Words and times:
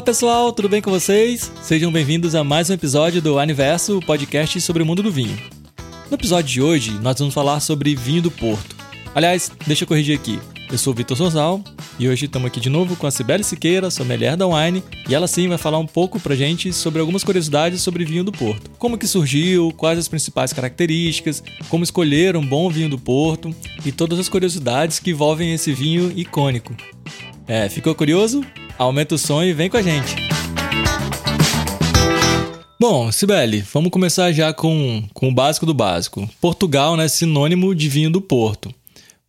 Olá 0.00 0.06
pessoal, 0.06 0.50
tudo 0.50 0.66
bem 0.66 0.80
com 0.80 0.90
vocês? 0.90 1.52
Sejam 1.60 1.92
bem-vindos 1.92 2.34
a 2.34 2.42
mais 2.42 2.70
um 2.70 2.72
episódio 2.72 3.20
do 3.20 3.38
Aniverso, 3.38 3.98
o 3.98 4.00
podcast 4.00 4.58
sobre 4.62 4.82
o 4.82 4.86
mundo 4.86 5.02
do 5.02 5.12
vinho. 5.12 5.38
No 6.10 6.14
episódio 6.14 6.50
de 6.50 6.62
hoje, 6.62 6.92
nós 7.02 7.18
vamos 7.18 7.34
falar 7.34 7.60
sobre 7.60 7.94
vinho 7.94 8.22
do 8.22 8.30
Porto. 8.30 8.74
Aliás, 9.14 9.52
deixa 9.66 9.84
eu 9.84 9.86
corrigir 9.86 10.18
aqui. 10.18 10.40
Eu 10.72 10.78
sou 10.78 10.94
o 10.94 10.96
Vitor 10.96 11.18
Sorzal 11.18 11.62
e 11.98 12.08
hoje 12.08 12.24
estamos 12.24 12.46
aqui 12.46 12.58
de 12.58 12.70
novo 12.70 12.96
com 12.96 13.06
a 13.06 13.10
Cibele 13.10 13.44
Siqueira, 13.44 13.90
sommelier 13.90 14.38
da 14.38 14.46
Wine, 14.46 14.82
e 15.06 15.14
ela 15.14 15.26
sim 15.26 15.48
vai 15.48 15.58
falar 15.58 15.76
um 15.76 15.86
pouco 15.86 16.18
pra 16.18 16.34
gente 16.34 16.72
sobre 16.72 16.98
algumas 16.98 17.22
curiosidades 17.22 17.82
sobre 17.82 18.02
vinho 18.02 18.24
do 18.24 18.32
Porto. 18.32 18.70
Como 18.78 18.96
que 18.96 19.06
surgiu, 19.06 19.70
quais 19.76 19.98
as 19.98 20.08
principais 20.08 20.50
características, 20.50 21.42
como 21.68 21.84
escolher 21.84 22.38
um 22.38 22.46
bom 22.46 22.70
vinho 22.70 22.88
do 22.88 22.98
Porto 22.98 23.54
e 23.84 23.92
todas 23.92 24.18
as 24.18 24.30
curiosidades 24.30 24.98
que 24.98 25.10
envolvem 25.10 25.52
esse 25.52 25.74
vinho 25.74 26.10
icônico. 26.16 26.74
É, 27.46 27.68
ficou 27.68 27.94
curioso? 27.94 28.42
Aumenta 28.80 29.14
o 29.14 29.18
som 29.18 29.42
e 29.42 29.52
vem 29.52 29.68
com 29.68 29.76
a 29.76 29.82
gente. 29.82 30.16
Bom, 32.80 33.12
Sibeli, 33.12 33.60
vamos 33.60 33.90
começar 33.90 34.32
já 34.32 34.54
com, 34.54 35.02
com 35.12 35.28
o 35.28 35.34
básico 35.34 35.66
do 35.66 35.74
básico. 35.74 36.26
Portugal 36.40 36.94
é 36.94 36.96
né, 36.96 37.08
sinônimo 37.08 37.74
de 37.74 37.90
vinho 37.90 38.10
do 38.10 38.22
Porto. 38.22 38.74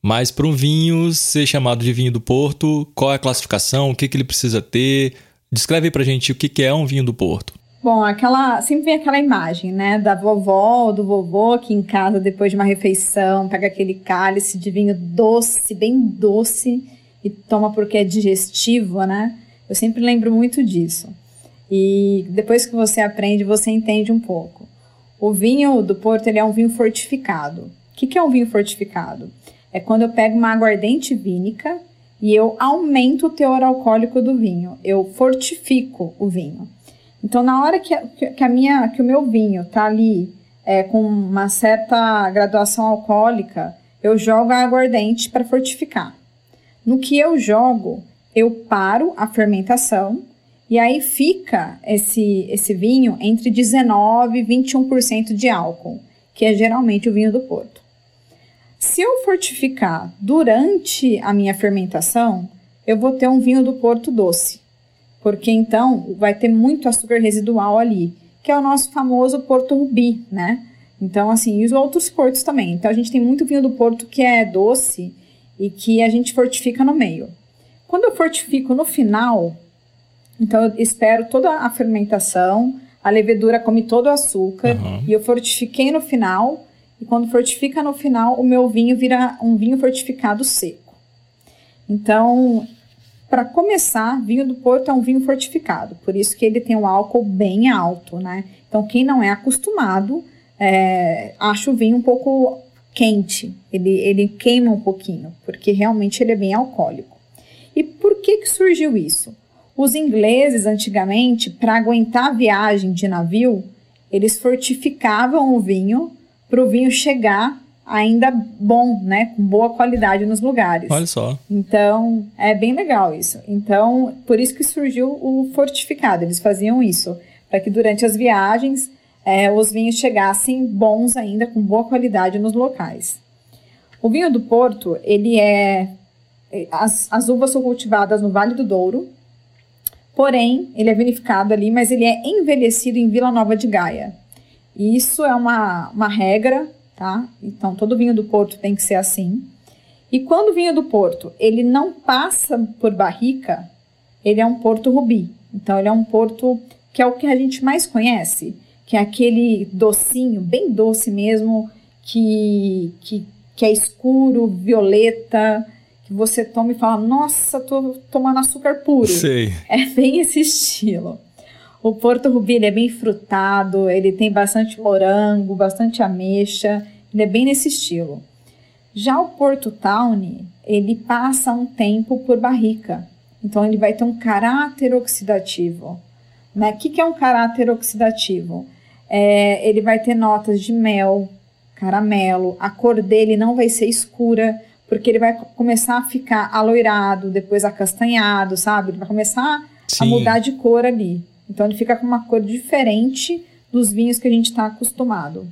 Mas 0.02 0.32
para 0.32 0.48
um 0.48 0.54
vinho 0.54 1.12
ser 1.12 1.46
chamado 1.46 1.84
de 1.84 1.92
vinho 1.92 2.14
do 2.14 2.22
Porto, 2.22 2.88
qual 2.96 3.12
é 3.12 3.16
a 3.16 3.20
classificação? 3.20 3.92
O 3.92 3.96
que, 3.96 4.08
que 4.08 4.16
ele 4.16 4.24
precisa 4.24 4.62
ter? 4.62 5.16
Descreve 5.52 5.88
aí 5.88 5.92
pra 5.92 6.06
gente 6.06 6.32
o 6.32 6.36
que, 6.36 6.48
que 6.48 6.64
é 6.64 6.74
um 6.74 6.86
vinho 6.86 7.04
do 7.04 7.14
Porto. 7.14 7.54
Bom, 7.84 8.02
aquela 8.06 8.62
sempre 8.62 8.86
vem 8.86 8.96
aquela 8.96 9.20
imagem, 9.20 9.74
né, 9.74 10.00
da 10.00 10.16
vovó 10.16 10.86
ou 10.86 10.94
do 10.94 11.04
vovô 11.04 11.52
aqui 11.52 11.74
em 11.74 11.84
casa 11.84 12.22
depois 12.22 12.52
de 12.52 12.56
uma 12.56 12.64
refeição, 12.64 13.50
pega 13.50 13.68
aquele 13.68 13.96
cálice 13.96 14.58
de 14.58 14.72
vinho 14.72 14.96
doce, 14.98 15.76
bem 15.76 16.00
doce 16.00 16.82
e 17.22 17.30
toma 17.30 17.74
porque 17.74 17.98
é 17.98 18.06
digestivo, 18.06 19.04
né? 19.06 19.40
Eu 19.72 19.76
sempre 19.76 20.04
lembro 20.04 20.30
muito 20.34 20.62
disso. 20.62 21.08
E 21.72 22.26
depois 22.30 22.66
que 22.66 22.76
você 22.76 23.00
aprende, 23.00 23.46
você 23.46 23.72
entende 23.72 24.12
um 24.12 24.20
pouco. 24.20 24.68
O 25.18 25.32
vinho 25.32 25.82
do 25.82 25.96
Porto 25.96 26.28
ele 26.28 26.38
é 26.38 26.44
um 26.44 26.52
vinho 26.52 26.72
fortificado. 26.72 27.62
O 27.62 27.72
que, 27.96 28.06
que 28.06 28.18
é 28.18 28.22
um 28.22 28.30
vinho 28.30 28.48
fortificado? 28.48 29.32
É 29.72 29.80
quando 29.80 30.02
eu 30.02 30.10
pego 30.10 30.38
uma 30.38 30.52
aguardente 30.52 31.16
vínica 31.16 31.80
e 32.22 32.36
eu 32.36 32.58
aumento 32.60 33.28
o 33.28 33.30
teor 33.30 33.64
alcoólico 33.64 34.22
do 34.22 34.36
vinho. 34.36 34.78
Eu 34.84 35.06
fortifico 35.06 36.14
o 36.20 36.28
vinho. 36.28 36.68
Então, 37.24 37.42
na 37.42 37.64
hora 37.64 37.80
que, 37.80 37.96
que, 38.36 38.44
a 38.44 38.50
minha, 38.50 38.90
que 38.90 39.02
o 39.02 39.06
meu 39.06 39.26
vinho 39.26 39.62
está 39.62 39.86
ali 39.86 40.36
é, 40.66 40.84
com 40.84 41.02
uma 41.02 41.48
certa 41.48 42.30
graduação 42.30 42.88
alcoólica, 42.88 43.74
eu 44.04 44.18
jogo 44.18 44.52
a 44.52 44.64
aguardente 44.64 45.30
para 45.30 45.46
fortificar. 45.46 46.14
No 46.86 47.00
que 47.00 47.18
eu 47.18 47.40
jogo, 47.40 48.04
eu 48.36 48.52
paro 48.52 49.14
a 49.18 49.28
fermentação 49.28 50.24
e 50.70 50.80
aí 50.80 51.02
fica 51.02 51.80
esse, 51.86 52.48
esse 52.50 52.74
vinho 52.74 53.18
entre 53.20 53.50
19 53.50 54.40
e 54.40 54.46
21% 54.46 55.34
de 55.34 55.50
álcool, 55.50 56.00
que 56.34 56.46
é 56.46 56.54
geralmente 56.54 57.10
o 57.10 57.14
vinho 57.14 57.32
do 57.32 57.42
Porto. 57.42 57.82
Se 58.80 59.02
eu 59.02 59.24
fortificar 59.26 60.14
durante 60.20 61.20
a 61.20 61.34
minha 61.34 61.54
fermentação, 61.54 62.50
eu 62.88 62.98
vou 62.98 63.12
ter 63.12 63.28
um 63.28 63.40
vinho 63.40 63.64
do 63.64 63.74
Porto 63.74 64.10
doce, 64.10 64.62
porque 65.22 65.52
então 65.52 66.16
vai 66.18 66.34
ter 66.34 66.48
muito 66.48 66.88
açúcar 66.88 67.20
residual 67.20 67.78
ali, 67.78 68.14
que 68.42 68.52
é 68.52 68.58
o 68.58 68.62
nosso 68.62 68.92
famoso 68.92 69.42
Porto 69.42 69.76
Rubi, 69.76 70.26
né? 70.32 70.66
Então, 71.02 71.30
assim, 71.30 71.62
e 71.62 71.66
os 71.66 71.72
outros 71.72 72.10
portos 72.10 72.44
também. 72.44 72.74
Então, 72.74 72.90
a 72.90 72.94
gente 72.94 73.12
tem 73.12 73.20
muito 73.20 73.46
vinho 73.46 73.62
do 73.62 73.72
Porto 73.72 74.06
que 74.06 74.22
é 74.22 74.46
doce 74.46 75.14
e 75.60 75.70
que 75.70 76.02
a 76.02 76.10
gente 76.10 76.34
fortifica 76.34 76.84
no 76.84 76.94
meio. 76.94 77.28
Quando 77.92 78.06
eu 78.06 78.16
fortifico 78.16 78.74
no 78.74 78.86
final, 78.86 79.54
então 80.40 80.64
eu 80.64 80.74
espero 80.78 81.26
toda 81.26 81.50
a 81.58 81.70
fermentação, 81.70 82.80
a 83.04 83.10
levedura 83.10 83.60
come 83.60 83.84
todo 83.84 84.06
o 84.06 84.12
açúcar 84.12 84.78
uhum. 84.78 85.04
e 85.06 85.12
eu 85.12 85.22
fortifiquei 85.22 85.92
no 85.92 86.00
final. 86.00 86.66
E 87.02 87.04
quando 87.04 87.30
fortifica 87.30 87.84
no 87.84 87.92
final, 87.92 88.36
o 88.36 88.46
meu 88.46 88.70
vinho 88.70 88.96
vira 88.96 89.38
um 89.42 89.58
vinho 89.58 89.78
fortificado 89.78 90.42
seco. 90.46 90.96
Então, 91.90 92.66
para 93.30 93.44
começar, 93.44 94.22
vinho 94.22 94.48
do 94.48 94.56
Porto 94.56 94.90
é 94.90 94.94
um 94.94 95.02
vinho 95.02 95.20
fortificado, 95.26 95.96
por 95.96 96.16
isso 96.16 96.38
que 96.38 96.46
ele 96.46 96.62
tem 96.62 96.78
um 96.78 96.88
álcool 96.88 97.26
bem 97.26 97.70
alto, 97.70 98.20
né? 98.20 98.46
Então, 98.70 98.88
quem 98.88 99.04
não 99.04 99.22
é 99.22 99.32
acostumado 99.32 100.24
é, 100.58 101.36
acha 101.38 101.70
o 101.70 101.76
vinho 101.76 101.98
um 101.98 102.02
pouco 102.02 102.58
quente, 102.94 103.54
ele, 103.70 103.90
ele 103.90 104.30
queima 104.30 104.72
um 104.72 104.80
pouquinho, 104.80 105.34
porque 105.46 105.74
realmente 105.74 106.24
ele 106.24 106.32
é 106.32 106.38
bem 106.38 106.54
alcoólico. 106.54 107.20
E 107.76 107.84
por 107.84 108.22
que, 108.22 108.38
que 108.38 108.50
surgiu 108.50 108.96
isso? 108.98 109.36
Os 109.76 109.96
ingleses, 109.96 110.66
antigamente, 110.66 111.50
para 111.50 111.78
aguentar 111.78 112.28
a 112.28 112.34
viagem 112.34 112.92
de 112.92 113.08
navio, 113.08 113.64
eles 114.12 114.40
fortificavam 114.40 115.56
o 115.56 115.60
vinho 115.60 116.12
para 116.50 116.64
o 116.64 116.70
vinho 116.70 116.92
chegar 116.92 117.62
ainda 117.86 118.32
bom, 118.32 119.02
né, 119.04 119.34
com 119.36 119.44
boa 119.44 119.72
qualidade 119.72 120.26
nos 120.26 120.40
lugares. 120.40 120.90
Olha 120.90 121.08
só. 121.08 121.38
Então, 121.50 122.26
é 122.38 122.54
bem 122.54 122.74
legal 122.74 123.14
isso. 123.14 123.40
Então, 123.48 124.16
por 124.26 124.40
isso 124.40 124.56
que 124.56 124.64
surgiu 124.64 125.10
o 125.10 125.50
fortificado. 125.54 126.24
Eles 126.24 126.40
faziam 126.40 126.82
isso 126.82 127.18
para 127.50 127.60
que 127.60 127.70
durante 127.70 128.06
as 128.06 128.16
viagens 128.16 128.90
é, 129.26 129.52
os 129.52 129.72
vinhos 129.72 129.96
chegassem 129.96 130.66
bons 130.66 131.18
ainda, 131.18 131.46
com 131.46 131.62
boa 131.62 131.84
qualidade 131.84 132.40
nos 132.40 132.54
locais. 132.54 133.20
O 134.02 134.10
vinho 134.10 134.32
do 134.32 134.40
Porto, 134.40 134.98
ele 135.04 135.40
é 135.40 135.90
as, 136.72 137.08
as 137.12 137.30
uvas 137.30 137.52
são 137.52 137.62
cultivadas 137.62 138.22
no 138.22 138.30
Vale 138.30 138.56
do 138.56 138.64
Douro, 138.64 139.10
porém, 140.16 140.70
ele 140.76 140.90
é 140.90 140.94
vinificado 140.94 141.54
ali, 141.54 141.72
mas 141.72 141.92
ele 141.92 142.06
é 142.06 142.22
envelhecido 142.26 142.98
em 142.98 143.10
Vila 143.10 143.32
Nova 143.32 143.56
de 143.56 143.68
Gaia. 143.68 144.16
E 144.76 144.96
isso 144.96 145.24
é 145.24 145.34
uma, 145.36 145.90
uma 145.90 146.08
regra, 146.08 146.68
tá? 146.96 147.28
Então, 147.42 147.76
todo 147.76 147.98
vinho 147.98 148.14
do 148.14 148.24
Porto 148.24 148.58
tem 148.58 148.76
que 148.76 148.84
ser 148.84 148.96
assim. 148.96 149.44
E 150.12 150.20
quando 150.20 150.50
o 150.50 150.54
vinho 150.54 150.74
do 150.74 150.84
Porto, 150.84 151.32
ele 151.40 151.64
não 151.64 151.94
passa 151.94 152.58
por 152.80 152.92
barrica, 152.92 153.70
ele 154.24 154.42
é 154.42 154.46
um 154.46 154.56
Porto 154.56 154.92
Rubi. 154.92 155.30
Então, 155.54 155.80
ele 155.80 155.88
é 155.88 155.92
um 155.92 156.04
Porto 156.04 156.60
que 156.94 157.02
é 157.02 157.06
o 157.06 157.14
que 157.14 157.28
a 157.28 157.36
gente 157.36 157.64
mais 157.64 157.86
conhece, 157.86 158.56
que 158.86 158.98
é 158.98 159.00
aquele 159.00 159.70
docinho, 159.72 160.42
bem 160.42 160.72
doce 160.72 161.10
mesmo, 161.10 161.70
que, 162.04 162.94
que, 163.00 163.26
que 163.56 163.66
é 163.66 163.72
escuro, 163.72 164.48
violeta, 164.48 165.66
você 166.12 166.44
toma 166.44 166.74
e 166.74 166.76
fala, 166.76 167.02
nossa, 167.02 167.60
tô 167.60 167.96
tomando 168.12 168.40
açúcar 168.40 168.76
puro. 168.84 169.08
Sei. 169.08 169.54
É 169.70 169.86
bem 169.86 170.20
esse 170.20 170.42
estilo. 170.42 171.18
O 171.82 171.96
Porto 171.96 172.30
Rubi 172.30 172.64
é 172.64 172.70
bem 172.70 172.90
frutado, 172.90 173.90
ele 173.90 174.12
tem 174.12 174.32
bastante 174.32 174.80
morango, 174.80 175.56
bastante 175.56 176.04
ameixa, 176.04 176.86
ele 177.14 177.24
é 177.24 177.26
bem 177.26 177.46
nesse 177.46 177.70
estilo. 177.70 178.22
Já 178.94 179.20
o 179.20 179.30
Porto 179.30 179.72
Tawny, 179.72 180.46
ele 180.66 180.96
passa 180.96 181.54
um 181.54 181.66
tempo 181.66 182.20
por 182.20 182.38
barrica, 182.38 183.08
então 183.44 183.66
ele 183.66 183.78
vai 183.78 183.94
ter 183.94 184.04
um 184.04 184.20
caráter 184.20 184.94
oxidativo. 184.94 186.00
Né? 186.54 186.72
O 186.72 186.78
que, 186.78 186.90
que 186.90 187.02
é 187.02 187.06
um 187.06 187.14
caráter 187.14 187.70
oxidativo? 187.70 188.66
É, 189.10 189.68
ele 189.68 189.82
vai 189.82 189.98
ter 189.98 190.14
notas 190.14 190.62
de 190.62 190.74
mel, 190.74 191.30
caramelo, 191.76 192.58
a 192.60 192.70
cor 192.70 193.02
dele 193.02 193.36
não 193.36 193.56
vai 193.56 193.70
ser 193.70 193.86
escura, 193.88 194.62
porque 194.92 195.10
ele 195.10 195.20
vai 195.20 195.34
começar 195.56 196.00
a 196.00 196.04
ficar 196.04 196.50
aloirado, 196.52 197.30
depois 197.30 197.64
acastanhado, 197.64 198.58
sabe? 198.58 198.92
Ele 198.92 198.98
vai 198.98 199.08
começar 199.08 199.66
Sim. 199.88 200.04
a 200.04 200.06
mudar 200.06 200.40
de 200.40 200.52
cor 200.52 200.86
ali. 200.86 201.24
Então 201.50 201.66
ele 201.66 201.78
fica 201.78 201.96
com 201.96 202.06
uma 202.06 202.26
cor 202.26 202.42
diferente 202.42 203.42
dos 203.72 203.90
vinhos 203.90 204.18
que 204.18 204.28
a 204.28 204.32
gente 204.32 204.48
está 204.48 204.66
acostumado. 204.66 205.48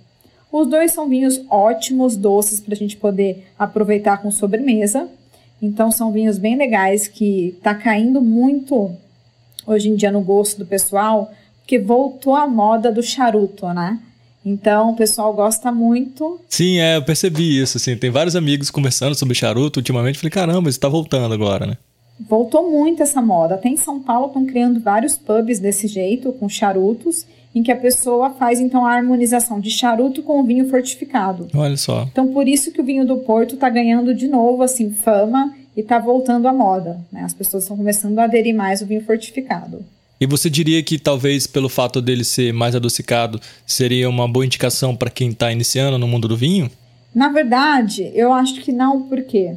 Os 0.51 0.67
dois 0.67 0.91
são 0.91 1.07
vinhos 1.07 1.39
ótimos, 1.49 2.17
doces, 2.17 2.59
para 2.59 2.73
a 2.73 2.77
gente 2.77 2.97
poder 2.97 3.47
aproveitar 3.57 4.17
com 4.17 4.29
sobremesa. 4.29 5.07
Então 5.61 5.89
são 5.89 6.11
vinhos 6.11 6.37
bem 6.37 6.57
legais 6.57 7.07
que 7.07 7.55
está 7.57 7.73
caindo 7.73 8.21
muito 8.21 8.91
hoje 9.65 9.87
em 9.87 9.95
dia 9.95 10.11
no 10.11 10.19
gosto 10.19 10.57
do 10.57 10.65
pessoal, 10.65 11.31
porque 11.61 11.79
voltou 11.79 12.35
a 12.35 12.45
moda 12.45 12.91
do 12.91 13.01
charuto, 13.01 13.67
né? 13.69 13.99
Então, 14.49 14.89
o 14.89 14.95
pessoal 14.95 15.31
gosta 15.31 15.71
muito. 15.71 16.39
Sim, 16.49 16.79
é, 16.79 16.97
eu 16.97 17.03
percebi 17.03 17.61
isso, 17.61 17.77
assim, 17.77 17.95
tem 17.95 18.09
vários 18.09 18.35
amigos 18.35 18.71
conversando 18.71 19.13
sobre 19.13 19.35
charuto 19.35 19.79
ultimamente, 19.79 20.17
falei, 20.17 20.31
caramba, 20.31 20.69
isso 20.69 20.79
tá 20.79 20.89
voltando 20.89 21.33
agora, 21.33 21.67
né? 21.67 21.77
Voltou 22.27 22.69
muito 22.69 23.03
essa 23.03 23.21
moda. 23.21 23.55
Até 23.55 23.69
em 23.69 23.77
São 23.77 23.99
Paulo 24.01 24.27
estão 24.27 24.45
criando 24.45 24.79
vários 24.79 25.15
pubs 25.15 25.59
desse 25.59 25.87
jeito, 25.87 26.33
com 26.33 26.49
charutos, 26.49 27.25
em 27.53 27.61
que 27.61 27.71
a 27.71 27.75
pessoa 27.75 28.31
faz 28.31 28.59
então 28.59 28.85
a 28.85 28.91
harmonização 28.91 29.59
de 29.59 29.69
charuto 29.69 30.23
com 30.23 30.41
o 30.41 30.43
vinho 30.43 30.67
fortificado. 30.67 31.47
Olha 31.53 31.77
só. 31.77 32.07
Então, 32.11 32.33
por 32.33 32.47
isso 32.47 32.71
que 32.71 32.81
o 32.81 32.83
vinho 32.83 33.05
do 33.05 33.17
Porto 33.17 33.53
está 33.53 33.69
ganhando 33.69 34.13
de 34.13 34.27
novo 34.27 34.63
assim 34.63 34.91
fama 34.91 35.53
e 35.77 35.81
está 35.81 35.99
voltando 35.99 36.47
à 36.47 36.53
moda. 36.53 36.99
Né? 37.11 37.21
As 37.21 37.33
pessoas 37.33 37.63
estão 37.63 37.77
começando 37.77 38.17
a 38.19 38.23
aderir 38.23 38.55
mais 38.55 38.81
ao 38.81 38.87
vinho 38.87 39.05
fortificado. 39.05 39.85
E 40.19 40.25
você 40.25 40.49
diria 40.49 40.83
que 40.83 40.99
talvez 40.99 41.47
pelo 41.47 41.69
fato 41.69 42.01
dele 42.01 42.23
ser 42.23 42.53
mais 42.53 42.75
adocicado, 42.75 43.39
seria 43.65 44.09
uma 44.09 44.27
boa 44.27 44.45
indicação 44.45 44.95
para 44.95 45.09
quem 45.09 45.29
está 45.29 45.51
iniciando 45.51 45.97
no 45.97 46.07
mundo 46.07 46.27
do 46.27 46.35
vinho? 46.35 46.69
Na 47.15 47.29
verdade, 47.29 48.11
eu 48.13 48.33
acho 48.33 48.61
que 48.61 48.71
não, 48.71 49.03
porque 49.03 49.55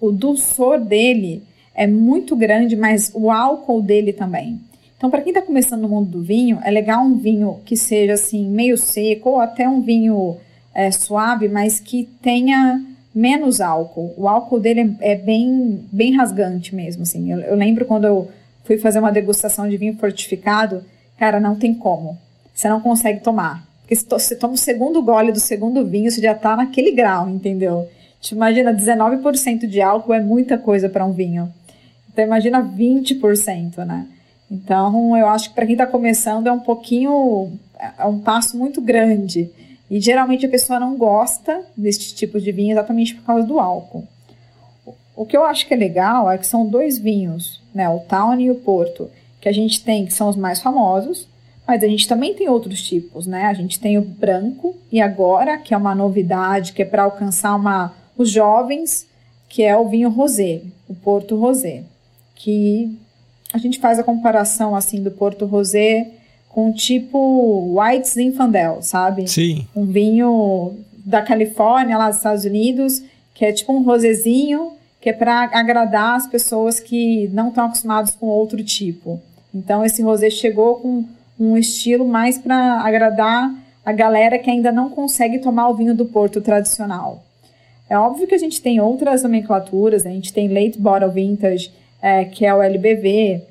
o 0.00 0.10
dulçor 0.10 0.80
dele 0.80 1.42
é 1.74 1.86
muito 1.86 2.34
grande, 2.34 2.76
mas 2.76 3.10
o 3.14 3.30
álcool 3.30 3.80
dele 3.80 4.12
também. 4.12 4.60
Então, 4.96 5.10
para 5.10 5.22
quem 5.22 5.30
está 5.30 5.40
começando 5.40 5.82
no 5.82 5.88
mundo 5.88 6.10
do 6.10 6.22
vinho, 6.22 6.58
é 6.64 6.70
legal 6.72 7.04
um 7.04 7.16
vinho 7.16 7.60
que 7.64 7.76
seja 7.76 8.14
assim 8.14 8.48
meio 8.48 8.76
seco 8.76 9.30
ou 9.30 9.40
até 9.40 9.68
um 9.68 9.80
vinho 9.80 10.36
é, 10.74 10.90
suave, 10.90 11.48
mas 11.48 11.78
que 11.78 12.08
tenha 12.20 12.84
menos 13.14 13.60
álcool. 13.60 14.12
O 14.16 14.28
álcool 14.28 14.58
dele 14.58 14.96
é, 15.00 15.12
é 15.12 15.14
bem, 15.14 15.84
bem 15.92 16.16
rasgante 16.16 16.74
mesmo. 16.74 17.02
Assim. 17.02 17.32
Eu, 17.32 17.40
eu, 17.40 17.56
lembro 17.56 17.84
quando 17.84 18.06
eu 18.06 18.28
fui 18.68 18.76
fazer 18.76 18.98
uma 18.98 19.10
degustação 19.10 19.66
de 19.66 19.78
vinho 19.78 19.96
fortificado, 19.96 20.84
cara, 21.18 21.40
não 21.40 21.56
tem 21.56 21.72
como. 21.72 22.18
Você 22.54 22.68
não 22.68 22.82
consegue 22.82 23.20
tomar. 23.20 23.66
Porque 23.80 23.96
se 23.96 24.04
você 24.06 24.36
toma 24.36 24.52
o 24.52 24.58
segundo 24.58 25.00
gole 25.00 25.32
do 25.32 25.40
segundo 25.40 25.86
vinho, 25.86 26.10
você 26.10 26.20
já 26.20 26.32
está 26.32 26.54
naquele 26.54 26.92
grau, 26.92 27.30
entendeu? 27.30 27.88
Te 28.20 28.34
imagina, 28.34 28.70
19% 28.70 29.66
de 29.66 29.80
álcool 29.80 30.12
é 30.12 30.20
muita 30.20 30.58
coisa 30.58 30.86
para 30.86 31.06
um 31.06 31.12
vinho. 31.12 31.50
Então 32.12 32.22
imagina 32.22 32.62
20%, 32.62 33.78
né? 33.86 34.06
Então 34.50 35.16
eu 35.16 35.26
acho 35.28 35.48
que 35.48 35.54
para 35.54 35.64
quem 35.64 35.74
está 35.74 35.86
começando 35.86 36.46
é 36.46 36.52
um 36.52 36.60
pouquinho, 36.60 37.50
é 37.98 38.04
um 38.04 38.18
passo 38.18 38.58
muito 38.58 38.82
grande. 38.82 39.50
E 39.90 39.98
geralmente 39.98 40.44
a 40.44 40.50
pessoa 40.50 40.78
não 40.78 40.94
gosta 40.94 41.62
desse 41.74 42.14
tipo 42.14 42.38
de 42.38 42.52
vinho 42.52 42.72
exatamente 42.72 43.14
por 43.14 43.24
causa 43.24 43.46
do 43.46 43.58
álcool. 43.58 44.06
O 45.16 45.24
que 45.24 45.36
eu 45.36 45.46
acho 45.46 45.66
que 45.66 45.72
é 45.72 45.76
legal 45.76 46.30
é 46.30 46.36
que 46.36 46.46
são 46.46 46.66
dois 46.66 46.98
vinhos, 46.98 47.57
né, 47.74 47.88
o 47.88 48.00
Town 48.00 48.38
e 48.40 48.50
o 48.50 48.56
Porto, 48.56 49.10
que 49.40 49.48
a 49.48 49.52
gente 49.52 49.82
tem 49.82 50.06
que 50.06 50.12
são 50.12 50.28
os 50.28 50.36
mais 50.36 50.60
famosos, 50.60 51.28
mas 51.66 51.82
a 51.84 51.86
gente 51.86 52.08
também 52.08 52.34
tem 52.34 52.48
outros 52.48 52.82
tipos, 52.82 53.26
né? 53.26 53.44
A 53.44 53.52
gente 53.52 53.78
tem 53.78 53.98
o 53.98 54.02
branco 54.02 54.74
e 54.90 55.02
agora, 55.02 55.58
que 55.58 55.74
é 55.74 55.76
uma 55.76 55.94
novidade, 55.94 56.72
que 56.72 56.80
é 56.80 56.84
para 56.84 57.02
alcançar 57.02 57.54
uma, 57.54 57.92
os 58.16 58.30
jovens, 58.30 59.06
que 59.48 59.62
é 59.62 59.76
o 59.76 59.86
vinho 59.86 60.08
rosé, 60.08 60.62
o 60.88 60.94
Porto 60.94 61.36
Rosé, 61.36 61.82
que 62.34 62.98
a 63.52 63.58
gente 63.58 63.78
faz 63.78 63.98
a 63.98 64.02
comparação 64.02 64.74
assim 64.74 65.02
do 65.02 65.10
Porto 65.10 65.44
Rosé 65.44 66.10
com 66.48 66.72
tipo 66.72 67.78
White 67.78 68.08
Zinfandel, 68.08 68.78
sabe? 68.80 69.28
Sim. 69.28 69.66
Um 69.76 69.84
vinho 69.84 70.76
da 71.04 71.22
Califórnia, 71.22 71.98
lá 71.98 72.08
dos 72.08 72.16
Estados 72.16 72.44
Unidos, 72.44 73.02
que 73.34 73.44
é 73.44 73.52
tipo 73.52 73.72
um 73.72 73.82
rosezinho, 73.82 74.72
que 75.00 75.10
é 75.10 75.12
para 75.12 75.44
agradar 75.52 76.16
as 76.16 76.26
pessoas 76.26 76.80
que 76.80 77.28
não 77.28 77.48
estão 77.48 77.66
acostumadas 77.66 78.14
com 78.14 78.26
outro 78.26 78.62
tipo. 78.64 79.20
Então 79.54 79.84
esse 79.84 80.02
rosé 80.02 80.30
chegou 80.30 80.76
com 80.76 81.04
um 81.38 81.56
estilo 81.56 82.06
mais 82.06 82.36
para 82.36 82.80
agradar 82.80 83.54
a 83.84 83.92
galera 83.92 84.38
que 84.38 84.50
ainda 84.50 84.72
não 84.72 84.90
consegue 84.90 85.38
tomar 85.38 85.68
o 85.68 85.74
vinho 85.74 85.94
do 85.94 86.06
Porto 86.06 86.40
tradicional. 86.40 87.24
É 87.88 87.96
óbvio 87.96 88.26
que 88.26 88.34
a 88.34 88.38
gente 88.38 88.60
tem 88.60 88.80
outras 88.80 89.22
nomenclaturas, 89.22 90.04
a 90.04 90.10
gente 90.10 90.32
tem 90.32 90.48
Late 90.48 90.78
Bottle 90.78 91.10
Vintage, 91.10 91.72
é, 92.02 92.24
que 92.24 92.44
é 92.44 92.54
o 92.54 92.62
LBV, 92.62 93.42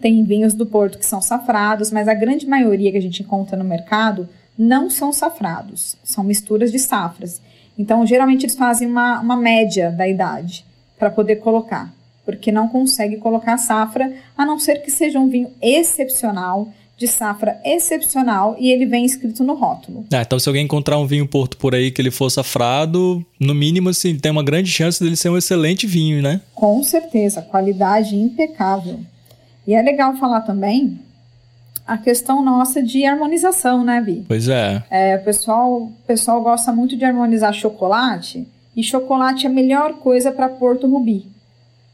tem 0.00 0.22
vinhos 0.22 0.54
do 0.54 0.66
Porto 0.66 0.98
que 0.98 1.06
são 1.06 1.20
safrados, 1.20 1.90
mas 1.90 2.06
a 2.06 2.14
grande 2.14 2.46
maioria 2.46 2.92
que 2.92 2.98
a 2.98 3.02
gente 3.02 3.22
encontra 3.22 3.56
no 3.56 3.64
mercado 3.64 4.28
não 4.56 4.88
são 4.88 5.12
safrados, 5.12 5.96
são 6.04 6.22
misturas 6.22 6.70
de 6.70 6.78
safras. 6.78 7.40
Então, 7.76 8.06
geralmente 8.06 8.44
eles 8.44 8.54
fazem 8.54 8.86
uma, 8.86 9.18
uma 9.18 9.36
média 9.36 9.90
da 9.90 10.06
idade 10.06 10.64
para 10.98 11.10
poder 11.10 11.36
colocar, 11.36 11.92
porque 12.24 12.52
não 12.52 12.68
consegue 12.68 13.16
colocar 13.16 13.56
safra, 13.58 14.12
a 14.36 14.46
não 14.46 14.58
ser 14.58 14.82
que 14.82 14.90
seja 14.90 15.18
um 15.18 15.28
vinho 15.28 15.50
excepcional, 15.60 16.68
de 16.96 17.08
safra 17.08 17.60
excepcional 17.64 18.56
e 18.58 18.70
ele 18.70 18.86
vem 18.86 19.04
escrito 19.04 19.42
no 19.42 19.54
rótulo. 19.54 20.06
Ah, 20.12 20.22
então 20.22 20.38
se 20.38 20.48
alguém 20.48 20.64
encontrar 20.64 20.98
um 20.98 21.06
vinho 21.06 21.26
Porto 21.26 21.56
por 21.56 21.74
aí 21.74 21.90
que 21.90 22.00
ele 22.00 22.10
for 22.10 22.30
safrado, 22.30 23.24
no 23.38 23.54
mínimo 23.54 23.88
assim, 23.88 24.16
tem 24.16 24.30
uma 24.30 24.44
grande 24.44 24.70
chance 24.70 25.02
dele 25.02 25.16
ser 25.16 25.28
um 25.28 25.36
excelente 25.36 25.86
vinho, 25.86 26.22
né? 26.22 26.40
Com 26.54 26.82
certeza, 26.82 27.42
qualidade 27.42 28.14
impecável. 28.14 29.00
E 29.66 29.74
é 29.74 29.82
legal 29.82 30.16
falar 30.16 30.42
também 30.42 30.98
a 31.86 31.98
questão 31.98 32.42
nossa 32.42 32.82
de 32.82 33.04
harmonização, 33.04 33.84
né, 33.84 34.00
Bi? 34.00 34.24
Pois 34.26 34.48
é. 34.48 34.82
é 34.90 35.16
o, 35.16 35.24
pessoal, 35.24 35.82
o 35.82 35.92
pessoal 36.06 36.42
gosta 36.42 36.72
muito 36.72 36.96
de 36.96 37.04
harmonizar 37.04 37.52
chocolate, 37.52 38.46
e 38.76 38.82
chocolate 38.82 39.46
é 39.46 39.48
a 39.48 39.52
melhor 39.52 39.94
coisa 39.94 40.32
para 40.32 40.48
Porto 40.48 40.86
Rubi. 40.86 41.26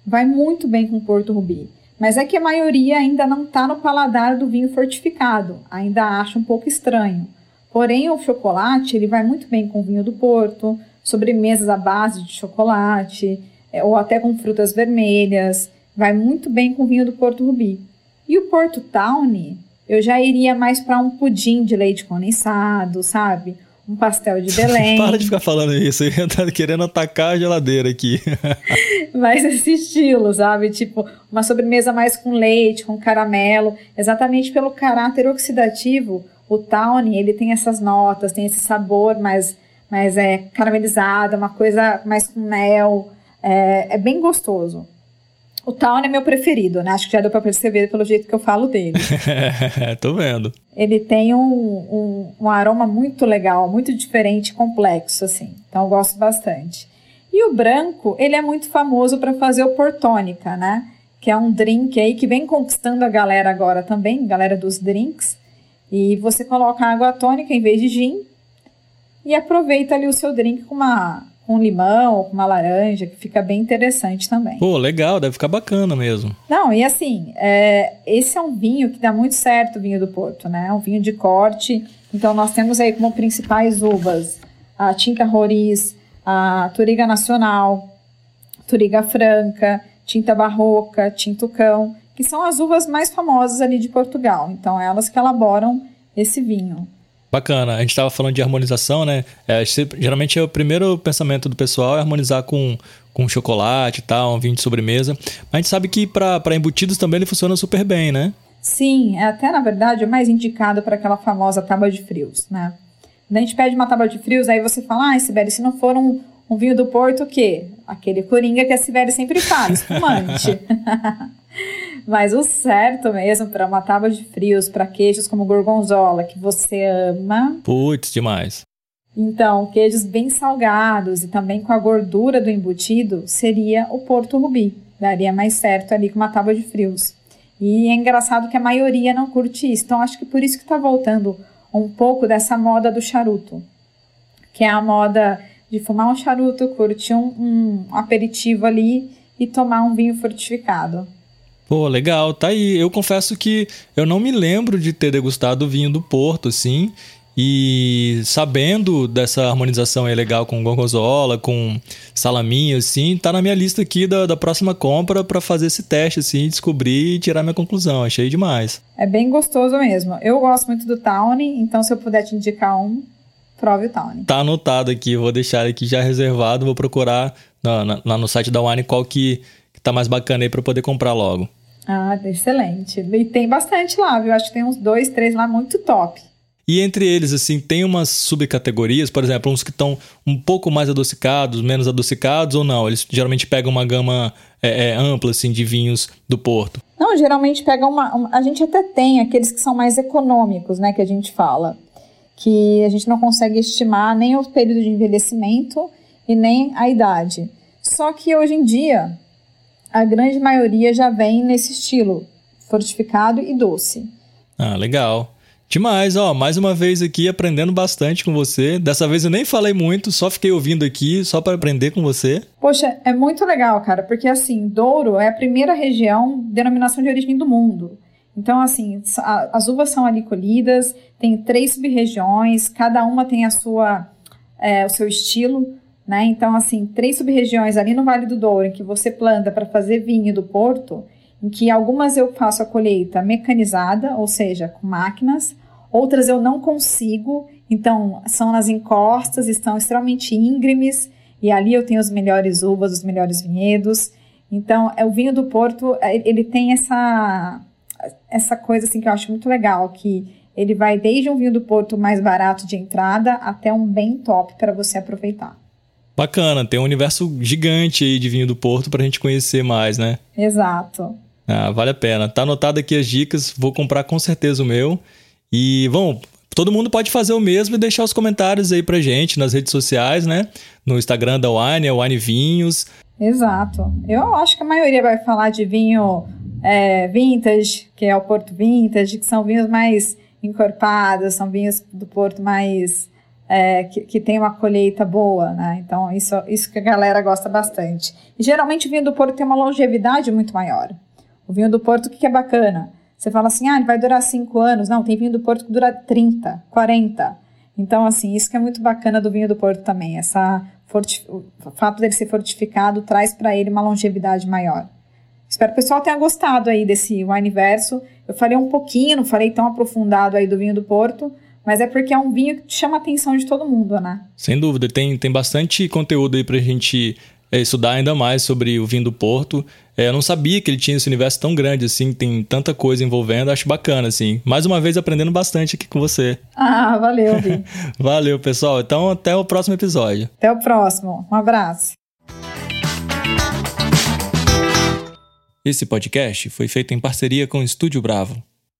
Vai 0.06 0.24
muito 0.24 0.66
bem 0.66 0.86
com 0.86 1.00
Porto 1.00 1.32
Rubi. 1.32 1.68
Mas 1.98 2.16
é 2.16 2.24
que 2.24 2.36
a 2.36 2.40
maioria 2.40 2.96
ainda 2.96 3.26
não 3.26 3.44
está 3.44 3.68
no 3.68 3.76
paladar 3.76 4.38
do 4.38 4.46
vinho 4.46 4.70
fortificado, 4.70 5.58
ainda 5.70 6.02
acha 6.02 6.38
um 6.38 6.42
pouco 6.42 6.66
estranho. 6.66 7.28
Porém, 7.70 8.08
o 8.08 8.18
chocolate 8.18 8.96
ele 8.96 9.06
vai 9.06 9.22
muito 9.22 9.46
bem 9.46 9.68
com 9.68 9.82
vinho 9.82 10.02
do 10.02 10.12
Porto, 10.12 10.80
sobremesas 11.04 11.68
à 11.68 11.76
base 11.76 12.22
de 12.22 12.32
chocolate, 12.32 13.38
é, 13.72 13.84
ou 13.84 13.96
até 13.96 14.18
com 14.18 14.36
frutas 14.38 14.72
vermelhas. 14.72 15.70
Vai 15.94 16.14
muito 16.14 16.48
bem 16.48 16.72
com 16.72 16.86
vinho 16.86 17.04
do 17.04 17.12
Porto 17.12 17.44
Rubi. 17.44 17.78
E 18.26 18.38
o 18.38 18.46
Porto 18.48 18.80
Tawny, 18.80 19.58
eu 19.88 20.00
já 20.00 20.20
iria 20.20 20.54
mais 20.54 20.80
para 20.80 20.98
um 20.98 21.10
pudim 21.10 21.64
de 21.64 21.76
leite 21.76 22.04
condensado, 22.04 23.02
sabe? 23.02 23.56
Um 23.90 23.96
pastel 23.96 24.40
de 24.40 24.54
Belém. 24.54 24.96
Para 24.96 25.18
de 25.18 25.24
ficar 25.24 25.40
falando 25.40 25.74
isso, 25.74 26.04
eu 26.04 26.28
tá 26.28 26.48
querendo 26.52 26.84
atacar 26.84 27.34
a 27.34 27.36
geladeira 27.36 27.90
aqui. 27.90 28.22
mais 29.12 29.44
esse 29.44 29.72
estilo, 29.72 30.32
sabe? 30.32 30.70
Tipo, 30.70 31.04
uma 31.30 31.42
sobremesa 31.42 31.92
mais 31.92 32.16
com 32.16 32.30
leite, 32.32 32.84
com 32.84 32.96
caramelo, 32.96 33.76
exatamente 33.98 34.52
pelo 34.52 34.70
caráter 34.70 35.26
oxidativo. 35.26 36.24
O 36.48 36.58
Tawny, 36.58 37.18
ele 37.18 37.32
tem 37.32 37.50
essas 37.50 37.80
notas, 37.80 38.30
tem 38.30 38.46
esse 38.46 38.60
sabor 38.60 39.18
mais, 39.18 39.56
mais 39.90 40.16
é, 40.16 40.38
caramelizado, 40.54 41.36
uma 41.36 41.48
coisa 41.48 42.00
mais 42.06 42.28
com 42.28 42.38
mel. 42.38 43.10
É, 43.42 43.96
é 43.96 43.98
bem 43.98 44.20
gostoso. 44.20 44.86
O 45.70 45.72
Town 45.72 45.98
é 45.98 46.08
meu 46.08 46.22
preferido, 46.22 46.82
né? 46.82 46.90
Acho 46.90 47.06
que 47.06 47.12
já 47.12 47.20
deu 47.20 47.30
para 47.30 47.40
perceber 47.40 47.88
pelo 47.88 48.04
jeito 48.04 48.26
que 48.26 48.34
eu 48.34 48.40
falo 48.40 48.66
dele. 48.66 48.98
Tô 50.00 50.14
vendo. 50.14 50.52
Ele 50.76 50.98
tem 50.98 51.32
um, 51.32 51.38
um, 51.40 52.32
um, 52.40 52.50
aroma 52.50 52.88
muito 52.88 53.24
legal, 53.24 53.68
muito 53.68 53.96
diferente, 53.96 54.52
complexo, 54.52 55.24
assim. 55.24 55.54
Então 55.68 55.84
eu 55.84 55.88
gosto 55.88 56.18
bastante. 56.18 56.88
E 57.32 57.48
o 57.48 57.54
branco, 57.54 58.16
ele 58.18 58.34
é 58.34 58.42
muito 58.42 58.68
famoso 58.68 59.18
para 59.18 59.32
fazer 59.34 59.62
o 59.62 59.76
portônica, 59.76 60.56
né? 60.56 60.88
Que 61.20 61.30
é 61.30 61.36
um 61.36 61.52
drink 61.52 62.00
aí 62.00 62.16
que 62.16 62.26
vem 62.26 62.48
conquistando 62.48 63.04
a 63.04 63.08
galera 63.08 63.48
agora 63.48 63.80
também, 63.80 64.26
galera 64.26 64.56
dos 64.56 64.76
drinks. 64.80 65.38
E 65.92 66.16
você 66.16 66.44
coloca 66.44 66.84
água 66.84 67.12
tônica 67.12 67.54
em 67.54 67.60
vez 67.60 67.80
de 67.80 67.86
gin 67.86 68.22
e 69.24 69.36
aproveita 69.36 69.94
ali 69.94 70.08
o 70.08 70.12
seu 70.12 70.34
drink 70.34 70.64
com 70.64 70.74
uma 70.74 71.29
com 71.50 71.58
limão, 71.58 72.22
com 72.22 72.32
uma 72.32 72.46
laranja, 72.46 73.08
que 73.08 73.16
fica 73.16 73.42
bem 73.42 73.60
interessante 73.60 74.28
também. 74.28 74.56
Pô, 74.60 74.78
legal, 74.78 75.18
deve 75.18 75.32
ficar 75.32 75.48
bacana 75.48 75.96
mesmo. 75.96 76.30
Não, 76.48 76.72
e 76.72 76.84
assim, 76.84 77.32
é, 77.34 77.94
esse 78.06 78.38
é 78.38 78.40
um 78.40 78.54
vinho 78.54 78.90
que 78.90 79.00
dá 79.00 79.12
muito 79.12 79.34
certo, 79.34 79.76
o 79.76 79.82
vinho 79.82 79.98
do 79.98 80.06
Porto, 80.06 80.48
né? 80.48 80.66
É 80.68 80.72
um 80.72 80.78
vinho 80.78 81.02
de 81.02 81.12
corte. 81.12 81.84
Então, 82.14 82.32
nós 82.34 82.52
temos 82.52 82.78
aí 82.78 82.92
como 82.92 83.10
principais 83.10 83.82
uvas 83.82 84.38
a 84.78 84.94
Tinta 84.94 85.24
Roriz, 85.24 85.96
a 86.24 86.70
Turiga 86.72 87.04
Nacional, 87.04 87.98
Turiga 88.68 89.02
Franca, 89.02 89.80
Tinta 90.06 90.36
Barroca, 90.36 91.10
Tintucão, 91.10 91.96
que 92.14 92.22
são 92.22 92.44
as 92.44 92.60
uvas 92.60 92.86
mais 92.86 93.10
famosas 93.12 93.60
ali 93.60 93.80
de 93.80 93.88
Portugal. 93.88 94.52
Então, 94.52 94.80
elas 94.80 95.08
que 95.08 95.18
elaboram 95.18 95.82
esse 96.16 96.40
vinho. 96.40 96.86
Bacana. 97.30 97.76
A 97.76 97.80
gente 97.80 97.90
estava 97.90 98.10
falando 98.10 98.34
de 98.34 98.42
harmonização, 98.42 99.04
né? 99.04 99.24
É, 99.46 99.62
geralmente 99.98 100.38
é 100.38 100.42
o 100.42 100.48
primeiro 100.48 100.98
pensamento 100.98 101.48
do 101.48 101.54
pessoal 101.54 101.96
é 101.96 102.00
harmonizar 102.00 102.42
com, 102.42 102.76
com 103.14 103.28
chocolate 103.28 104.00
e 104.00 104.02
tal, 104.02 104.34
um 104.34 104.40
vinho 104.40 104.54
de 104.54 104.62
sobremesa. 104.62 105.14
Mas 105.14 105.52
a 105.52 105.56
gente 105.58 105.68
sabe 105.68 105.88
que 105.88 106.06
para 106.06 106.54
embutidos 106.54 106.98
também 106.98 107.18
ele 107.18 107.26
funciona 107.26 107.56
super 107.56 107.84
bem, 107.84 108.10
né? 108.10 108.32
Sim, 108.60 109.16
é 109.16 109.24
até 109.24 109.50
na 109.50 109.60
verdade 109.60 110.04
é 110.04 110.06
mais 110.06 110.28
indicado 110.28 110.82
para 110.82 110.96
aquela 110.96 111.16
famosa 111.16 111.62
tábua 111.62 111.90
de 111.90 112.02
frios, 112.02 112.46
né? 112.50 112.74
Quando 113.28 113.36
a 113.36 113.40
gente 113.40 113.54
pede 113.54 113.76
uma 113.76 113.86
tábua 113.86 114.08
de 114.08 114.18
frios, 114.18 114.48
aí 114.48 114.60
você 114.60 114.82
fala, 114.82 115.14
ah, 115.14 115.18
Sibeli, 115.20 115.52
se 115.52 115.62
não 115.62 115.78
for 115.78 115.96
um, 115.96 116.20
um 116.48 116.56
vinho 116.56 116.76
do 116.76 116.86
Porto, 116.86 117.22
o 117.22 117.26
quê? 117.26 117.66
Aquele 117.86 118.24
coringa 118.24 118.64
que 118.64 118.72
a 118.72 118.76
Sibeli 118.76 119.12
sempre 119.12 119.40
faz, 119.40 119.80
espumante. 119.80 120.58
Mas 122.06 122.32
o 122.32 122.42
certo 122.42 123.12
mesmo 123.12 123.48
para 123.48 123.66
uma 123.66 123.80
tábua 123.80 124.10
de 124.10 124.24
frios, 124.24 124.68
para 124.68 124.86
queijos 124.86 125.28
como 125.28 125.44
gorgonzola, 125.44 126.24
que 126.24 126.38
você 126.38 126.84
ama. 126.84 127.60
Putz, 127.62 128.12
demais. 128.12 128.62
Então, 129.16 129.66
queijos 129.66 130.04
bem 130.04 130.30
salgados 130.30 131.24
e 131.24 131.28
também 131.28 131.60
com 131.60 131.72
a 131.72 131.78
gordura 131.78 132.40
do 132.40 132.48
embutido, 132.48 133.24
seria 133.26 133.86
o 133.90 134.00
Porto 134.00 134.38
Rubi. 134.38 134.76
Daria 135.00 135.32
mais 135.32 135.54
certo 135.54 135.92
ali 135.92 136.08
com 136.08 136.16
uma 136.16 136.28
tábua 136.28 136.54
de 136.54 136.62
frios. 136.62 137.14
E 137.60 137.88
é 137.88 137.94
engraçado 137.94 138.48
que 138.48 138.56
a 138.56 138.60
maioria 138.60 139.12
não 139.12 139.28
curte 139.28 139.70
isso. 139.70 139.84
Então, 139.84 140.00
acho 140.00 140.18
que 140.18 140.24
por 140.24 140.42
isso 140.42 140.56
que 140.56 140.64
está 140.64 140.78
voltando 140.78 141.36
um 141.72 141.88
pouco 141.88 142.26
dessa 142.26 142.56
moda 142.56 142.90
do 142.90 143.00
charuto. 143.00 143.62
Que 144.52 144.64
é 144.64 144.68
a 144.68 144.80
moda 144.80 145.40
de 145.70 145.78
fumar 145.80 146.08
um 146.08 146.16
charuto, 146.16 146.68
curtir 146.68 147.14
um, 147.14 147.34
um 147.38 147.86
aperitivo 147.92 148.66
ali 148.66 149.10
e 149.38 149.46
tomar 149.46 149.82
um 149.82 149.94
vinho 149.94 150.14
fortificado. 150.16 151.06
Pô, 151.70 151.86
legal, 151.86 152.34
tá 152.34 152.48
aí. 152.48 152.76
Eu 152.76 152.90
confesso 152.90 153.36
que 153.36 153.68
eu 153.96 154.04
não 154.04 154.18
me 154.18 154.32
lembro 154.32 154.76
de 154.76 154.92
ter 154.92 155.12
degustado 155.12 155.68
vinho 155.68 155.88
do 155.88 156.02
Porto, 156.02 156.48
assim. 156.48 156.92
E 157.38 158.22
sabendo 158.24 159.06
dessa 159.06 159.46
harmonização 159.46 160.04
aí 160.04 160.14
legal 160.16 160.44
com 160.44 160.64
gorgonzola, 160.64 161.38
com 161.38 161.80
salaminho, 162.12 162.76
assim, 162.76 163.16
tá 163.16 163.32
na 163.32 163.40
minha 163.40 163.54
lista 163.54 163.82
aqui 163.82 164.08
da, 164.08 164.26
da 164.26 164.36
próxima 164.36 164.74
compra 164.74 165.22
para 165.22 165.40
fazer 165.40 165.66
esse 165.66 165.84
teste, 165.84 166.18
assim, 166.18 166.48
descobrir 166.48 167.14
e 167.14 167.18
tirar 167.20 167.44
minha 167.44 167.54
conclusão. 167.54 168.02
Achei 168.02 168.28
demais. 168.28 168.82
É 168.98 169.06
bem 169.06 169.30
gostoso 169.30 169.78
mesmo. 169.78 170.18
Eu 170.22 170.40
gosto 170.40 170.66
muito 170.66 170.84
do 170.84 170.96
Tawny, 170.96 171.60
então 171.60 171.84
se 171.84 171.92
eu 171.92 171.96
puder 171.96 172.24
te 172.24 172.34
indicar 172.34 172.76
um, 172.76 173.00
prove 173.60 173.86
o 173.86 173.90
Tawny. 173.90 174.24
Tá 174.24 174.38
anotado 174.38 174.90
aqui, 174.90 175.16
vou 175.16 175.30
deixar 175.30 175.66
aqui 175.66 175.86
já 175.86 176.02
reservado, 176.02 176.66
vou 176.66 176.74
procurar 176.74 177.32
lá 178.04 178.18
no 178.18 178.26
site 178.26 178.50
da 178.50 178.60
Wine 178.60 178.82
qual 178.82 179.04
que, 179.04 179.40
que 179.72 179.80
tá 179.80 179.92
mais 179.92 180.08
bacana 180.08 180.42
aí 180.42 180.50
para 180.50 180.60
poder 180.60 180.82
comprar 180.82 181.12
logo. 181.12 181.48
Ah, 181.86 182.18
excelente. 182.24 183.00
E 183.00 183.24
tem 183.24 183.48
bastante 183.48 183.98
lá, 183.98 184.18
viu? 184.20 184.32
Acho 184.32 184.46
que 184.46 184.54
tem 184.54 184.64
uns 184.64 184.76
dois, 184.76 185.08
três 185.08 185.34
lá 185.34 185.48
muito 185.48 185.78
top. 185.78 186.20
E 186.70 186.80
entre 186.80 187.04
eles, 187.04 187.32
assim, 187.32 187.58
tem 187.58 187.82
umas 187.82 188.08
subcategorias, 188.08 189.10
por 189.10 189.24
exemplo, 189.24 189.50
uns 189.50 189.64
que 189.64 189.70
estão 189.70 189.98
um 190.24 190.40
pouco 190.40 190.70
mais 190.70 190.88
adocicados, 190.88 191.60
menos 191.60 191.88
adocicados 191.88 192.54
ou 192.54 192.62
não? 192.62 192.86
Eles 192.86 193.04
geralmente 193.10 193.44
pegam 193.44 193.72
uma 193.72 193.84
gama 193.84 194.32
é, 194.62 194.90
é, 194.90 194.94
ampla, 194.94 195.32
assim, 195.32 195.50
de 195.50 195.64
vinhos 195.64 196.08
do 196.28 196.38
Porto. 196.38 196.80
Não, 196.96 197.16
geralmente 197.16 197.64
pegam 197.64 197.90
uma, 197.90 198.14
uma, 198.14 198.28
A 198.32 198.40
gente 198.40 198.62
até 198.62 198.84
tem 198.84 199.18
aqueles 199.18 199.50
que 199.50 199.58
são 199.58 199.74
mais 199.74 199.98
econômicos, 199.98 200.78
né, 200.78 200.92
que 200.92 201.02
a 201.02 201.04
gente 201.04 201.32
fala. 201.32 201.76
Que 202.36 202.84
a 202.84 202.88
gente 202.88 203.08
não 203.08 203.18
consegue 203.18 203.58
estimar 203.58 204.16
nem 204.16 204.36
o 204.36 204.44
período 204.44 204.80
de 204.80 204.90
envelhecimento 204.90 205.90
e 206.28 206.36
nem 206.36 206.72
a 206.76 206.88
idade. 206.88 207.50
Só 207.82 208.12
que 208.12 208.36
hoje 208.36 208.54
em 208.54 208.64
dia, 208.64 209.18
a 209.92 210.04
grande 210.04 210.38
maioria 210.38 210.92
já 210.94 211.10
vem 211.10 211.44
nesse 211.44 211.72
estilo, 211.72 212.26
fortificado 212.68 213.40
e 213.40 213.56
doce. 213.56 214.08
Ah, 214.58 214.76
legal. 214.76 215.34
Demais, 215.68 216.16
ó, 216.16 216.34
mais 216.34 216.56
uma 216.56 216.74
vez 216.74 217.00
aqui 217.00 217.28
aprendendo 217.28 217.70
bastante 217.70 218.24
com 218.24 218.32
você. 218.32 218.76
Dessa 218.76 219.06
vez 219.06 219.24
eu 219.24 219.30
nem 219.30 219.44
falei 219.44 219.72
muito, 219.72 220.10
só 220.10 220.28
fiquei 220.28 220.50
ouvindo 220.50 220.84
aqui, 220.84 221.24
só 221.24 221.40
para 221.40 221.54
aprender 221.54 221.92
com 221.92 222.02
você. 222.02 222.42
Poxa, 222.60 222.98
é 223.04 223.12
muito 223.12 223.44
legal, 223.44 223.80
cara, 223.82 224.02
porque 224.02 224.26
assim, 224.26 224.66
Douro 224.66 225.16
é 225.16 225.28
a 225.28 225.32
primeira 225.32 225.72
região, 225.72 226.40
denominação 226.50 227.04
de 227.04 227.08
origem 227.08 227.38
do 227.38 227.46
mundo. 227.46 227.96
Então, 228.36 228.60
assim, 228.60 229.00
as 229.52 229.68
uvas 229.68 229.90
são 229.90 230.04
ali 230.04 230.22
colhidas, 230.22 230.92
tem 231.20 231.36
três 231.36 231.74
sub-regiões, 231.74 232.68
cada 232.68 233.04
uma 233.04 233.24
tem 233.24 233.44
a 233.44 233.50
sua, 233.50 234.10
é, 234.58 234.84
o 234.84 234.88
seu 234.88 235.06
estilo, 235.06 235.74
né? 236.10 236.24
Então, 236.24 236.56
assim, 236.56 236.86
três 236.86 237.18
sub-regiões 237.18 237.76
ali 237.76 237.94
no 237.94 238.04
Vale 238.04 238.26
do 238.26 238.36
Douro, 238.36 238.66
em 238.66 238.72
que 238.72 238.82
você 238.82 239.12
planta 239.12 239.48
para 239.52 239.64
fazer 239.64 240.00
vinho 240.00 240.34
do 240.34 240.42
Porto, 240.42 241.04
em 241.40 241.48
que 241.48 241.70
algumas 241.70 242.16
eu 242.16 242.32
faço 242.32 242.64
a 242.64 242.66
colheita 242.66 243.22
mecanizada, 243.22 244.16
ou 244.16 244.26
seja, 244.26 244.66
com 244.66 244.88
máquinas, 244.88 245.54
outras 245.88 246.28
eu 246.28 246.42
não 246.42 246.60
consigo, 246.60 247.48
então 247.70 248.22
são 248.26 248.50
nas 248.50 248.68
encostas, 248.68 249.46
estão 249.46 249.76
extremamente 249.76 250.34
íngremes, 250.34 251.08
e 251.40 251.52
ali 251.52 251.74
eu 251.74 251.86
tenho 251.86 252.00
os 252.00 252.10
melhores 252.10 252.64
uvas, 252.64 252.90
os 252.90 253.04
melhores 253.04 253.40
vinhedos. 253.40 254.10
Então, 254.50 254.90
é 254.96 255.04
o 255.04 255.12
vinho 255.12 255.32
do 255.32 255.44
Porto, 255.44 255.96
é, 256.00 256.28
ele 256.28 256.42
tem 256.42 256.72
essa 256.72 257.64
essa 258.28 258.56
coisa 258.56 258.86
assim 258.86 259.00
que 259.00 259.06
eu 259.06 259.12
acho 259.12 259.30
muito 259.30 259.48
legal, 259.48 259.88
que 259.90 260.26
ele 260.56 260.74
vai 260.74 260.98
desde 260.98 261.30
um 261.30 261.36
vinho 261.36 261.52
do 261.52 261.60
Porto 261.60 261.96
mais 261.96 262.20
barato 262.20 262.66
de 262.66 262.74
entrada 262.74 263.34
até 263.34 263.72
um 263.72 263.86
bem 263.86 264.18
top 264.18 264.54
para 264.58 264.72
você 264.72 264.98
aproveitar. 264.98 265.59
Bacana, 266.20 266.66
tem 266.66 266.78
um 266.78 266.82
universo 266.82 267.34
gigante 267.40 268.04
aí 268.04 268.18
de 268.18 268.28
vinho 268.28 268.46
do 268.46 268.54
Porto 268.54 268.90
para 268.90 269.00
a 269.00 269.04
gente 269.06 269.18
conhecer 269.18 269.64
mais, 269.64 269.96
né? 269.96 270.18
Exato. 270.36 271.16
Ah, 271.48 271.70
vale 271.70 271.92
a 271.92 271.94
pena. 271.94 272.28
Tá 272.28 272.42
anotado 272.42 272.78
aqui 272.78 272.94
as 272.94 273.06
dicas, 273.06 273.54
vou 273.56 273.72
comprar 273.72 274.04
com 274.04 274.18
certeza 274.18 274.62
o 274.62 274.66
meu. 274.66 275.00
E, 275.50 275.88
bom, 275.90 276.20
todo 276.54 276.70
mundo 276.70 276.90
pode 276.90 277.10
fazer 277.10 277.32
o 277.32 277.40
mesmo 277.40 277.76
e 277.76 277.78
deixar 277.78 278.04
os 278.04 278.12
comentários 278.12 278.70
aí 278.70 278.82
pra 278.82 279.00
gente 279.00 279.38
nas 279.38 279.54
redes 279.54 279.70
sociais, 279.70 280.26
né? 280.26 280.48
No 280.84 280.98
Instagram 280.98 281.40
da 281.40 281.48
Wine, 281.50 281.86
é 281.86 281.92
Wine 281.92 282.18
Vinhos. 282.18 282.86
Exato. 283.18 283.90
Eu 284.06 284.34
acho 284.34 284.58
que 284.58 284.62
a 284.62 284.66
maioria 284.66 285.00
vai 285.00 285.24
falar 285.24 285.48
de 285.48 285.64
vinho 285.64 286.26
é, 286.62 287.08
vintage, 287.08 287.88
que 287.96 288.04
é 288.04 288.14
o 288.14 288.20
Porto 288.20 288.54
Vintage, 288.54 289.16
que 289.16 289.24
são 289.24 289.42
vinhos 289.42 289.70
mais 289.70 290.18
encorpados, 290.42 291.32
são 291.32 291.50
vinhos 291.50 291.82
do 291.90 292.04
Porto 292.04 292.42
mais. 292.42 293.08
É, 293.52 293.82
que, 293.82 294.02
que, 294.02 294.20
tem 294.20 294.38
uma 294.38 294.52
colheita 294.52 295.04
boa, 295.04 295.52
né? 295.52 295.82
Então, 295.84 296.12
isso, 296.12 296.40
isso 296.46 296.70
que 296.70 296.78
a 296.78 296.82
galera 296.82 297.20
gosta 297.20 297.48
bastante. 297.48 298.14
E 298.38 298.44
geralmente 298.44 298.86
o 298.86 298.90
vinho 298.90 299.02
do 299.02 299.12
Porto 299.12 299.34
tem 299.34 299.44
uma 299.44 299.56
longevidade 299.56 300.30
muito 300.30 300.54
maior. 300.54 300.94
O 301.48 301.52
vinho 301.52 301.68
do 301.68 301.80
Porto, 301.80 302.06
o 302.06 302.10
que, 302.10 302.18
que 302.18 302.26
é 302.26 302.30
bacana? 302.30 302.92
Você 303.18 303.28
fala 303.28 303.48
assim, 303.48 303.68
ah, 303.68 303.74
ele 303.74 303.86
vai 303.86 303.98
durar 303.98 304.22
5 304.22 304.56
anos. 304.60 304.88
Não, 304.88 305.02
tem 305.02 305.16
vinho 305.16 305.32
do 305.32 305.40
Porto 305.40 305.66
que 305.66 305.72
dura 305.72 305.92
30, 305.92 306.62
40. 306.70 307.36
Então, 307.76 308.06
assim, 308.06 308.36
isso 308.36 308.48
que 308.48 308.56
é 308.56 308.60
muito 308.60 308.80
bacana 308.80 309.20
do 309.20 309.32
vinho 309.32 309.48
do 309.48 309.56
Porto 309.56 309.82
também. 309.82 310.16
Essa 310.16 310.64
o 310.92 311.70
fato 311.72 312.00
dele 312.00 312.12
ser 312.12 312.26
fortificado 312.26 313.02
traz 313.02 313.32
para 313.34 313.56
ele 313.56 313.70
uma 313.70 313.80
longevidade 313.80 314.48
maior. 314.48 314.88
Espero 315.48 315.72
que 315.72 315.80
o 315.80 315.82
pessoal 315.82 316.00
tenha 316.00 316.16
gostado 316.16 316.70
aí 316.70 316.84
desse 316.84 317.24
Wineverso. 317.24 318.00
Eu 318.26 318.34
falei 318.34 318.56
um 318.56 318.68
pouquinho, 318.68 319.16
não 319.16 319.24
falei 319.24 319.50
tão 319.50 319.66
aprofundado 319.66 320.36
aí 320.36 320.46
do 320.46 320.56
vinho 320.56 320.74
do 320.74 320.82
Porto, 320.82 321.32
mas 321.70 321.80
é 321.80 321.86
porque 321.86 322.12
é 322.12 322.18
um 322.18 322.32
vinho 322.32 322.60
que 322.62 322.74
chama 322.74 322.96
a 322.96 323.00
atenção 323.00 323.36
de 323.36 323.46
todo 323.46 323.64
mundo, 323.64 324.00
né? 324.00 324.22
Sem 324.36 324.58
dúvida, 324.58 324.88
tem, 324.88 325.16
tem 325.16 325.30
bastante 325.30 325.88
conteúdo 325.88 326.36
aí 326.36 326.42
pra 326.42 326.58
gente 326.58 327.16
é, 327.48 327.60
estudar 327.60 327.92
ainda 327.92 328.12
mais 328.12 328.42
sobre 328.42 328.80
o 328.80 328.86
vinho 328.88 329.04
do 329.04 329.12
Porto. 329.12 329.64
É, 329.96 330.08
eu 330.08 330.12
não 330.12 330.20
sabia 330.20 330.60
que 330.60 330.68
ele 330.68 330.76
tinha 330.76 330.96
esse 330.96 331.06
universo 331.06 331.38
tão 331.38 331.54
grande, 331.54 331.84
assim, 331.84 332.12
tem 332.12 332.42
tanta 332.42 332.74
coisa 332.74 333.04
envolvendo, 333.04 333.52
acho 333.52 333.68
bacana, 333.68 334.08
assim. 334.08 334.42
Mais 334.44 334.66
uma 334.66 334.80
vez 334.80 334.96
aprendendo 334.96 335.30
bastante 335.30 335.76
aqui 335.76 335.86
com 335.86 336.00
você. 336.00 336.40
Ah, 336.56 336.98
valeu, 336.98 337.38
Vi. 337.40 337.62
valeu, 337.96 338.40
pessoal. 338.40 338.80
Então, 338.80 339.08
até 339.08 339.36
o 339.36 339.44
próximo 339.44 339.74
episódio. 339.74 340.28
Até 340.38 340.50
o 340.50 340.58
próximo. 340.58 341.24
Um 341.30 341.36
abraço. 341.36 341.92
Esse 345.64 345.86
podcast 345.86 346.50
foi 346.50 346.66
feito 346.66 346.92
em 346.92 346.98
parceria 346.98 347.46
com 347.46 347.60
o 347.60 347.62
Estúdio 347.62 348.02
Bravo. 348.02 348.42